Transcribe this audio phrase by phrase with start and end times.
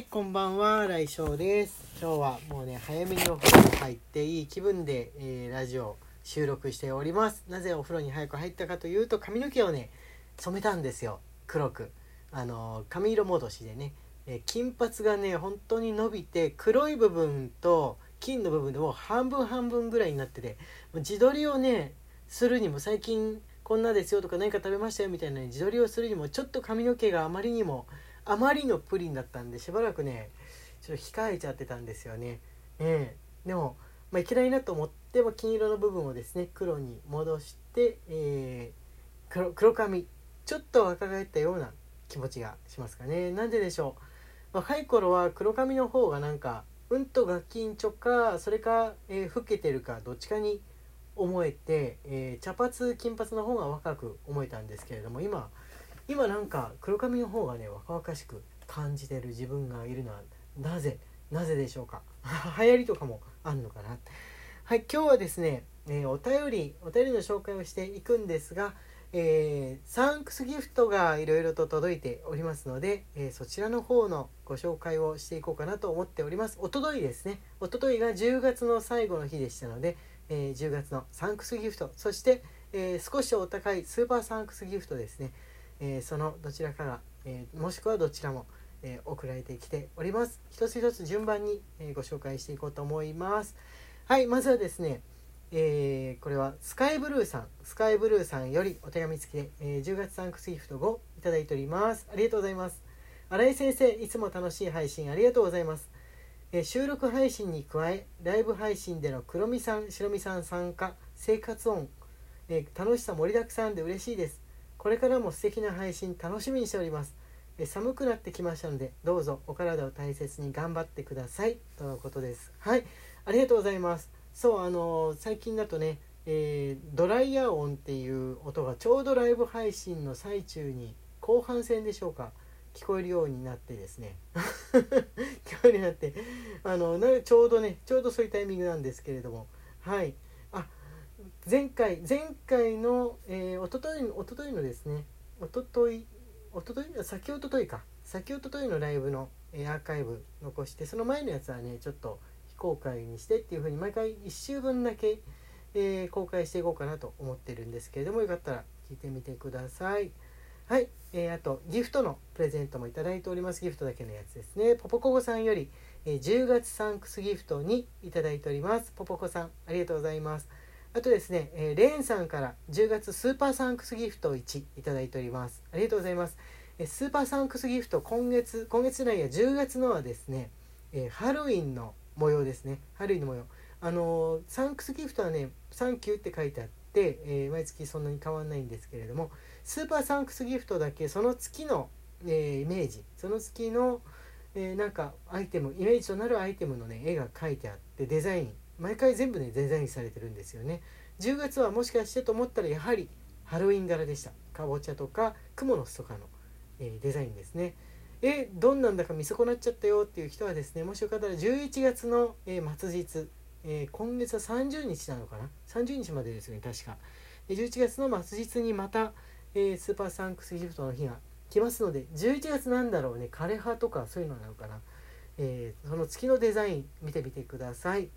[0.00, 1.84] い、こんばんは、来翔です。
[2.00, 7.44] 今日はもうね、早めにお風呂に入っていい気分で、えーラジオ収録しております。
[7.50, 9.90] なぜお風呂に早く入ったかというと、髪の毛をね、
[10.38, 11.20] 染めたんですよ。
[11.46, 11.90] 黒く。
[12.32, 13.92] あの髪色戻しでね、
[14.26, 20.56] えー金髪がね、本当に伸びて、黒い部分と金の部分でもう半分半分ぐらいになってて、
[20.94, 21.92] もう自撮りをね、
[22.26, 27.86] するにも最近こんなですよとか何か食べましたよみたいな、ね、自撮りをするにもちょっと髪の毛があまりにも
[28.24, 30.30] あまりのプリンだったんでしばらくね
[30.80, 32.40] ちょっと控えちゃってたんですよね。
[32.78, 33.76] ええでも、
[34.10, 38.80] まあ、いけないなと思っても金色の部分をですね黒に戻して、えー
[39.32, 40.08] 黒黒髪
[40.44, 41.70] ちょっと若返ったような
[42.08, 43.30] 気持ちがしますかね。
[43.30, 43.94] なんででしょ
[44.52, 50.60] う若い頃は黒髪の方がなんかうんとガキンチョかそれか、えー老けてるかどっちかに
[51.14, 55.48] 思えて、えー茶髪金髪の方が若く思えたんですけれども今
[56.10, 60.20] 今なんか黒髪の方がね若々しく感じてる自分がいるのは
[60.58, 60.98] なぜ
[61.30, 62.02] なぜでしょうか？
[62.58, 63.96] 流行りとかもあんのかな？
[64.64, 68.74] はい今日はですね、えーお便りお便りの紹介をしていくんですが、
[69.12, 76.58] えーサンクスギフトがいろいろと届いておりますので、えーそちらの方のご紹介をしていこうかなと思っております。
[76.60, 77.40] おとといですね。
[77.60, 79.96] おとといが10月の最後の日でしたので、
[80.28, 85.32] え10月のサンクスギフトそして、え少しお高いスーパーサンクスギフトですね。
[85.80, 88.46] えそのどちらかが、えもしくはどちらも、
[88.82, 90.40] え送られてきております。
[90.50, 93.56] 一つ一つ順番に、えご紹介していこうと思います。
[94.06, 95.00] はいまずはですね、
[95.52, 97.46] えーこれはスカイブルーさん。
[97.62, 102.08] スカイブルーさんよりお手紙付きで、えー10月サンクスギフト5いただいております。
[102.12, 102.82] ありがとうございます。
[103.28, 105.88] 新井先生いつも楽しい配信ありがとうございます。
[106.52, 111.88] え収録配信に加えライブ配信での黒見さん白見さん参加生活音、
[112.48, 114.39] え楽しさ盛りだくさんで嬉しいです。
[114.80, 117.14] これからも素敵な配信楽しみにしております。
[117.58, 121.58] え寒くなってきましたのでどうぞお体を大切に頑張ってください。
[121.76, 122.50] とのことです。
[122.60, 122.84] はい。
[123.26, 124.10] ありがとうございます。
[124.32, 132.32] そうあのー最近だとね、えードライヤー音っていう音がちょうどライブ配信の最中に後半戦でしょうか
[132.72, 134.16] 聞こえるようになってですね。
[135.44, 136.14] 聞こえるようになって
[136.64, 139.46] あのなちょうどねちょうどそういうタイミングなんですけれども。
[139.82, 140.14] はい。
[141.50, 145.02] 前回前回の、えー、おとといおとといのですね
[145.40, 146.06] おととい
[146.52, 147.82] おととい先おとといか。
[148.04, 155.18] 先おとといのライブの、えーアーカイブ残してその前のやつはねちょっと非公開にしてっていう風に毎回1週分だけ、
[155.74, 160.12] えー公開していこうかなと思ってるんですけれどもよかったら聞いてみてください。
[160.68, 163.60] はい、えーあとギフトのプレゼントもいただいております。
[163.60, 164.76] ギフトだけのやつですね。
[164.76, 165.68] ポポココさんより、
[166.04, 168.92] え10月サンクスギフトにいただいております。
[168.94, 170.48] ポポコさんありがとうございます。
[170.92, 175.62] あとですね、えーレーンさんから10月スーパーサンクスギフト1いただいております。
[175.72, 176.36] ありがとうございます。
[176.78, 180.50] えースーパーサンクスギフト今月今月内や10月のはですね、
[180.92, 182.78] えーハロウィンの模様ですね。
[182.94, 183.44] ハロウィンの模様。
[183.80, 189.30] あのーサンクスギフトはね「サンキュー」って書いてあって、えー毎月そんなに変わんないんですけれども
[189.62, 191.88] スーパーサンクスギフトだけその月の、
[192.26, 193.04] えーイメージ。
[193.16, 194.00] その月の、
[194.56, 198.52] えーなんかアイテムイメージとなるアイテムのね絵が描いてあってデザイン。
[198.80, 200.80] 毎回全部ねデザインされてるんですよね。
[201.20, 203.08] 10月はもしかしてと思ったらやはり
[203.44, 204.32] ハロウィン柄でした。
[204.54, 206.20] かぼちゃとかクモの巣とかの、
[206.78, 207.74] えーデザインですね。
[208.22, 213.28] えどんなんだか見損なっちゃったよっていう人はですねもしよかったら11月の、えー末日、
[213.64, 216.96] えー今月は30日なのかな？30日までですよね確か。
[217.48, 219.12] 11月の末日にまた、
[219.54, 221.18] えスーパーサンクスギフトの日が
[221.50, 224.80] 来ますので11月なんだろうね枯葉とかそういうのなのかな、
[225.36, 228.08] えその月のデザイン見てみてください。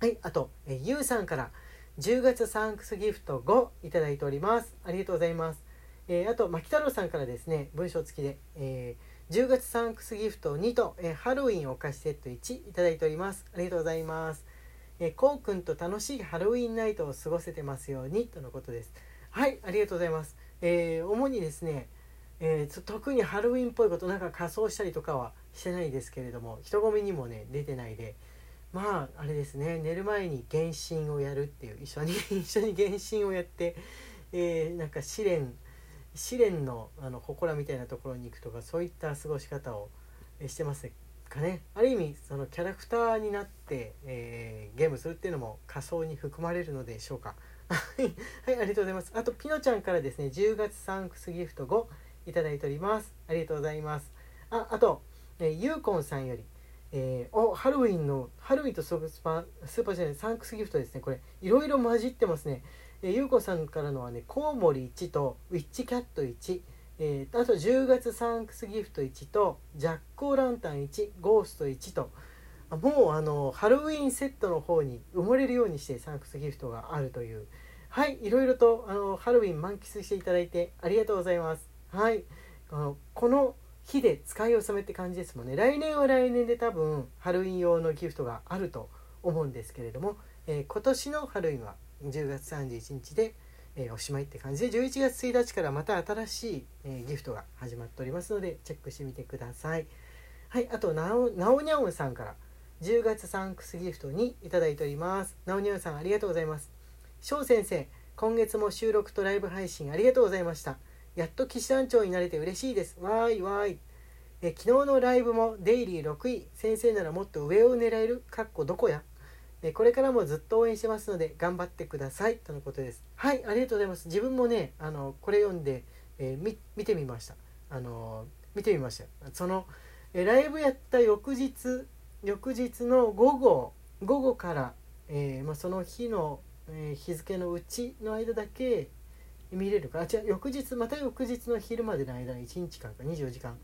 [0.00, 1.50] はいあと、えー、ゆうさんから
[1.98, 4.76] 10月サンクスギフト5いただいております。
[4.84, 5.64] ありがとうございます、
[6.06, 13.44] えーあと牧太郎さんからですね文章付きで、えー10月サンクスギフト2と、えーハロウィンお菓子セット1いただいております。
[13.52, 14.46] ありがとうございます。
[15.00, 18.94] えーこうくんと楽しいハロウィンナイトを過ごせてますようにとのことです。
[19.30, 21.88] はいありがとうございます、え主にですね、
[22.38, 28.14] えー特にハロウィンっぽいことなんか仮装したりとかはしてないですけれども人混みにもね出てないで
[28.72, 29.78] まああれですね。
[29.78, 31.78] 寝る前に原神をやるっていう。
[31.82, 33.76] 一緒に 一緒に原神をやって、
[34.32, 35.54] えーなんか試練
[36.14, 39.88] 試練のあの祠みたいなところに行くとかそういった過ごし方を
[40.46, 40.90] してます
[41.28, 41.62] かね。
[41.74, 47.36] ある意味そのキャラクターになって、えーゲームするっていうのも仮想に含まれるのでしょうか。
[47.68, 48.14] はい
[48.46, 49.12] ありがとうございます。
[49.14, 51.86] あとピノちゃんからですね10月サンクスギフト5
[52.26, 53.14] いただいております。
[53.28, 54.12] ありがとうございます。
[54.50, 55.00] ああと、
[55.38, 56.44] えー、ゆうこんさんより
[56.92, 61.00] えーおハロウィンのハロウィンとスーパースーパーじゃないサンクスギフトですね。
[61.00, 62.62] これいろいろ混じってますね、
[63.02, 66.60] えー、ゆうこさんからのはねコウモリ1とウィッチキャット1
[67.00, 72.10] えー、あと10月サンクスギフト1とジャック・オ・ランタン1ゴースト1と。
[72.70, 77.46] もうあのハロウィンセットの方に埋もれるようにしてサンクスギフトがあるという。
[77.88, 81.70] はいいろいろとあのハロウィン満喫していただいてありがとうございます。
[81.92, 82.24] はい。
[82.70, 83.54] あのこの
[83.88, 85.56] 日で使い納めって感じですもんね。
[85.56, 88.90] 来年は来年で多分ハロウィン用のギフトがあると
[89.22, 91.74] 思うんですけれども、えー、今年のハロウィンは
[92.04, 93.34] 10月31日で、
[93.76, 99.86] えー、おしまいって感じで11月1日からまた新しい、えー、ギフトが始まっておりますのでチェックしてみてください。
[100.50, 102.34] はいあとなおなおにゃんさんから
[102.82, 105.36] 10月サンクスギフトにいただいております。
[105.46, 106.70] なおにゃんさんありがとうございます。
[107.20, 110.78] 翔先生今月も収録とライブ配信ありがとうございました。
[111.16, 112.96] やっと騎士団長になれて嬉しいです。
[113.00, 113.78] わーいわーい。
[114.40, 116.48] え昨日のライブもデイリー6位。
[116.54, 118.22] 先生ならもっと上を狙える？
[118.30, 119.02] かっこどこや？
[119.62, 122.36] えこれからもずっと応援してますので頑張ってください。
[122.36, 123.04] とのことです。
[123.16, 124.06] はいありがとうございます。
[124.06, 125.84] 自分もねあのこれ読んで、
[126.18, 127.34] えー、見てみました。
[127.70, 129.04] あの見てみました。
[129.32, 129.66] その
[130.14, 131.86] えライブやった翌日
[132.22, 133.72] 翌日の午後
[134.04, 134.72] 午後から、
[135.08, 136.40] えー、まあ、その日の
[136.70, 138.88] えー、日付のうちの間だけ
[139.50, 143.56] 見れるかあ違う翌日また翌日の昼までの間1日間か24時間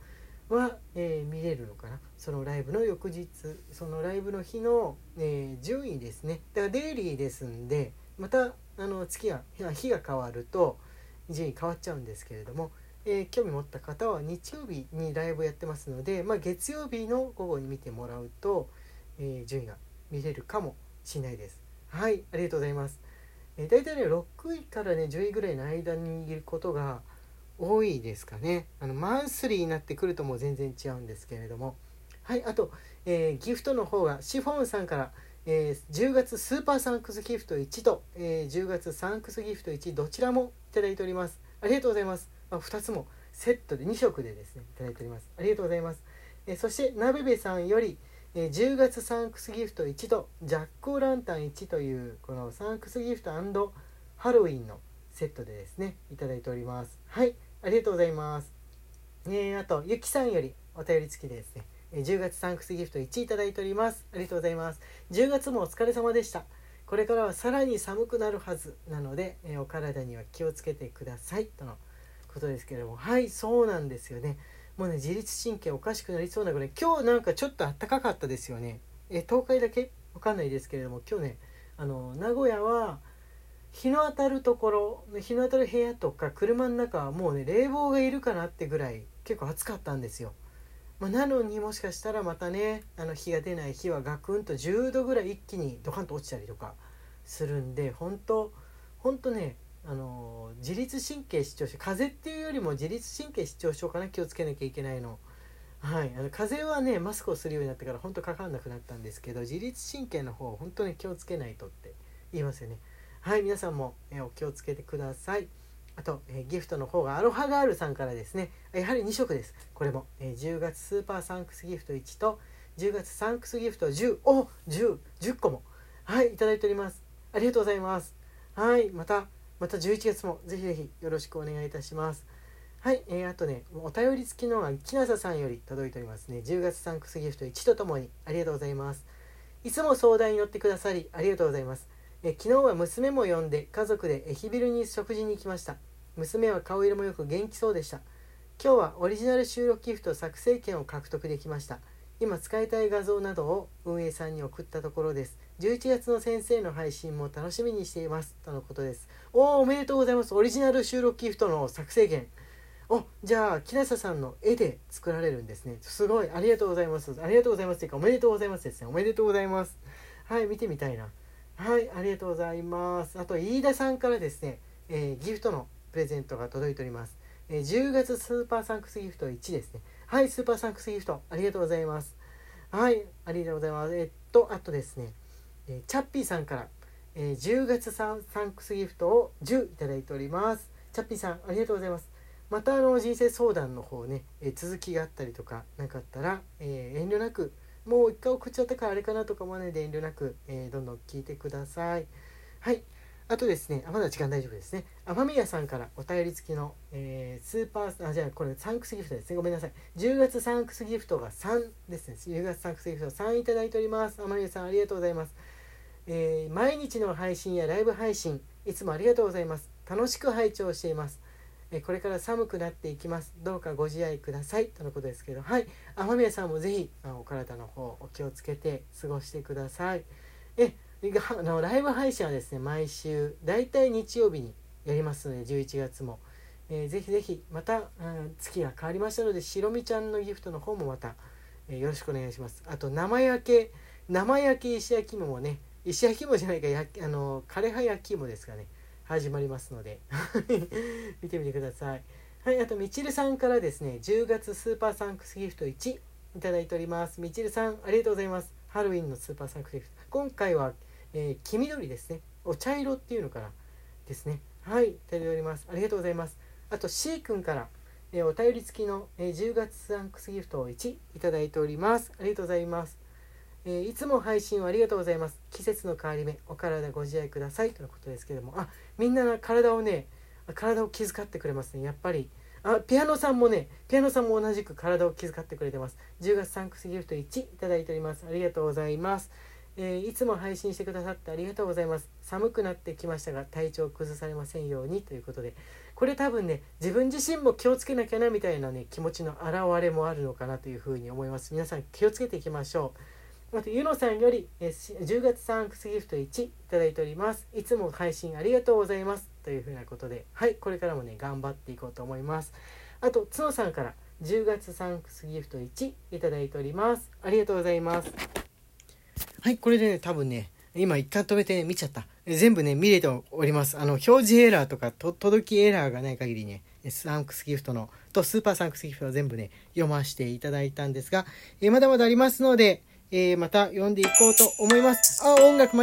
[0.49, 1.99] は、えー、見れるのかな。
[2.19, 3.29] そのライブの翌日
[3.73, 6.41] そのライブの日の、えー、順位ですね。
[6.55, 9.43] だからデイリーですんでまたあの月が
[9.73, 10.79] 日が変わると
[11.31, 12.71] 順位変わっちゃうんですけれども、
[13.05, 18.69] えー、興味持った方は日曜日にライブやってますので、まあ、月曜日の午後に見てもらうと、
[19.19, 19.77] え順位が
[20.11, 21.61] 見れるかもしれないです。
[21.89, 22.99] はいありがとうございます、
[23.57, 24.25] えー、大体ね6
[24.55, 27.01] 位からね10位ぐらいの間にいることが
[27.59, 28.67] 多いですかね。
[28.81, 31.77] あのマンスリーになってくるともう全然違うんですけれども。
[32.23, 32.71] はいあと、
[33.05, 35.13] えー、ギフトの方がシフォンさんから
[35.47, 41.39] えー、10月スーパーサンクスギフト1と、えー、10月サンクスギフト1どちらもいただいております。
[41.61, 45.29] ありがとうございます、まあ、2つもセットで2色でですねいただいております。
[45.39, 46.03] ありがとうございます、
[46.47, 47.99] えー、そしてなべべさんより、
[48.37, 53.31] えー、10月サンクスギフト1とジャック・オ・ランタン1というこのサンクスギフト
[54.17, 54.81] ハロウィンの
[55.13, 56.99] セットでですねいただいております。
[57.07, 58.53] はいありがとうございます、
[59.27, 61.63] えー、あとゆきさんよりお便り付きでですね。
[61.93, 64.05] 10月サンクスギフト1いただいております。
[64.13, 64.81] ありがとうございます。
[65.13, 66.45] 10月もお疲れ様でした。
[66.87, 71.47] これからはさらに寒くなるはずなので、え、お体には気をつけてください。
[71.47, 71.77] との
[72.33, 72.97] ことですけれども。
[72.97, 74.39] はいそうなんですよね。
[74.77, 78.81] もうね自律神経おかしくなりそうなぐらい今日なんかちょっと暖かかったですよね。
[79.11, 79.91] え東海だけ？
[80.15, 81.39] わかんないですけれども今日ね
[81.77, 82.99] あの名古屋は
[83.73, 90.33] 日の当たるところ日の当たる部屋とか車の中はもうね冷房がいるかなってぐらい結構暑かったんですよ、
[91.01, 96.75] まあ、なのにもしかしたらまたねあの日が出ない日はガクンと10度ぐらい一気にドカンと落ちたりとか
[97.25, 98.53] するんで本当
[98.99, 99.57] 本当ね
[99.87, 105.19] あの自律神経失調症風邪っていうよりも自律神経失調症かな気をつけなきゃいけないの。
[105.81, 111.93] はい、あの風邪はねマスクをするようになってから本当かかんなくなったんですけど自律神経の方本当に気をつけないとって
[112.33, 112.79] 言いますよね。
[113.25, 113.43] はい。
[113.43, 115.49] 皆さんも、えお気をつけてください。
[115.97, 118.51] あと、えギフトの方がアロハガールさんからですね。
[118.75, 119.55] やはり2色です。
[119.73, 122.39] これも、え10月スーパーサンクスギフト1と
[122.77, 125.63] 10月サンクスギフト10お1010 10個も。
[126.05, 126.35] はい。
[126.35, 127.03] いただいております。
[127.33, 128.15] ありがとうございます。
[128.55, 128.91] はい。
[128.91, 129.27] また
[129.65, 132.27] また11月もぜひぜひよろしくお願いいたします。
[132.83, 136.43] はい、えー、あとね、お便り付きのはきなささんより届いておりますね。
[136.45, 139.07] 10月サンクスギフト1とともにありがとうございます。
[139.65, 141.89] いつも相談に乗ってくださりありがとうございます。
[142.23, 145.77] え昨日は娘も呼んで家族で駅ビルに食事に行きました。
[146.19, 148.03] 娘は顔色もよく元気そうでした。
[148.63, 151.79] 今日はオリジナル収録ギフト作成権を獲得できました。
[152.25, 155.37] 今使いたい画像などを運営さんに送ったところです。
[155.61, 158.35] 11月の先生の配信も楽しみにしています。
[158.43, 159.11] とのことです。
[159.35, 160.35] おおおめでとうございます。
[160.35, 162.27] オリジナル収録ギフトの作成権
[162.89, 165.77] おじゃあ木下さんの絵で作られるんですね。
[165.83, 166.31] すごい。
[166.35, 167.15] ありがとうございます。
[167.23, 167.81] ありがとうございます。
[167.81, 168.87] というかおめでとうございますですね。
[168.87, 169.79] おめでとうございます。
[170.25, 171.11] はい見てみたいな。
[171.57, 173.19] はいありがとうございます。
[173.19, 177.17] あと飯田さんからですね、えー、ギフトのプレゼントが届いております、
[177.49, 179.81] えー、10月スーパーサンクスギフト1ですね。
[180.15, 182.15] はいスーパーサンクスギフトありがとうございます。
[182.71, 183.97] はいありがとうございます。
[183.97, 185.13] えっとあとですね
[185.67, 186.69] え、チャッピーさんから、
[187.17, 190.71] えー、10月サンクスギフトを10いただいております。
[190.93, 192.09] チャッピーさんありがとうございます。
[192.49, 197.53] またあの人生相談の方ね、えー、続きがあったりとかなかったら、え遠慮なく
[197.85, 202.07] もう一回送っちゃったからあれかなとか思わないで遠慮なく、えーどんどん聞いてください。
[202.61, 202.85] はい
[203.27, 204.85] あとですね、あまだ時間大丈夫ですね。
[205.07, 209.37] 雨宮さんからお便り付きの、えー、スーパー、あ、じゃあこれサンクスギフトですね。
[209.37, 209.73] ごめんなさい。
[209.97, 212.17] 10月サンクスギフトが3ですね。
[212.19, 214.21] 10月サンクスギフト3いただいております。
[214.23, 215.35] 雨宮さんありがとうございます。
[216.07, 221.21] えー、毎日の配信やライブ配信いつもありがとうございます楽しく拝聴しています、
[221.71, 225.67] えこれから寒くなっていきますどうかご自愛くださいとのことですけどはい
[225.97, 230.05] 雨宮さんもぜひお体の方お気をつけて過ごしてください
[230.57, 230.75] え
[231.39, 234.55] あのライブ配信はですね毎週だいたい日曜日に
[234.87, 236.19] やりますので11月も、
[236.71, 241.15] えー、ぜひぜひまた、うん、月が変わりましたので白みちゃんのギフトの方もまた、
[241.69, 242.63] えー、よろしくお願いします。
[242.67, 243.73] あと生焼け
[244.09, 248.67] 生焼け石焼き芋もね石焼き芋じゃないかやあの枯葉焼き芋ですかね
[249.05, 249.99] 始まりますので
[251.21, 252.03] 見てみてください。
[252.45, 255.99] はいあとみちるさんからですね10月スーパーサンクスギフト1
[256.37, 257.21] いただいております。
[257.21, 258.53] みちるさんありがとうございます。
[258.69, 259.95] ハロウィンのスーパーサンクスギフト。
[260.11, 260.73] 今回は、
[261.15, 262.21] えー、黄緑ですね。
[262.45, 263.51] お茶色っていうのかな？
[264.07, 264.41] ですね。
[264.63, 265.67] はいいただいております。
[265.71, 266.39] ありがとうございます。
[266.71, 267.69] あと C 君から
[268.17, 272.13] えお便り付きの、え10月サンクスギフトを1いただいております。
[272.21, 272.97] ありがとうございます。
[273.65, 275.41] え、いつも配信をありがとうございます。
[275.51, 277.73] 季節の変わり目お体ご自愛ください。
[277.73, 278.55] とのことですけども。
[278.57, 278.69] あ
[278.99, 280.07] みんな体をね
[280.55, 281.83] 体を気遣ってくれますね。
[281.83, 282.31] やっぱり。
[282.63, 285.99] あピアノさんもねピアノさんも同じく体を気遣ってくれてます。
[286.21, 288.25] 10月サンクスギフト1いただいております。
[288.29, 289.33] ありがとうございます。
[289.77, 295.55] えー、いつも配信してくださってありがとうございます寒くなってきましたが体調崩されませんようにということで
[295.95, 303.01] これ多分ね自分自身も気をつけなきゃなみたいなね気持ちの表れもあるのかなというふうに思います皆さん気をつけていきましょう
[303.57, 307.47] あと、ゆのさんより、え10月サンクスギフト1いただいております。
[307.55, 309.31] いつも配信ありがとうございます。
[309.45, 312.53] というふうなことで、はい、これからもね、頑張っていこうと思います。
[313.01, 317.13] あと、つのさんから10月サンクスギフト1いただいております。
[317.23, 318.44] ありがとうございます。
[319.45, 322.07] はい、これでね、多分ね、今一回止めて、ね、見ちゃった。
[322.27, 323.77] 全部ね、見れております。
[323.77, 331.27] あの、表示エラーとかと、届きエラーがない限りね、サンクスギフトの、とスーパーサンクスギフトは全部ね、読ませていただいたんですが、
[331.61, 335.23] えまだまだありますので、えー、また読んでいこうと思います。
[335.23, 335.83] あ、音楽間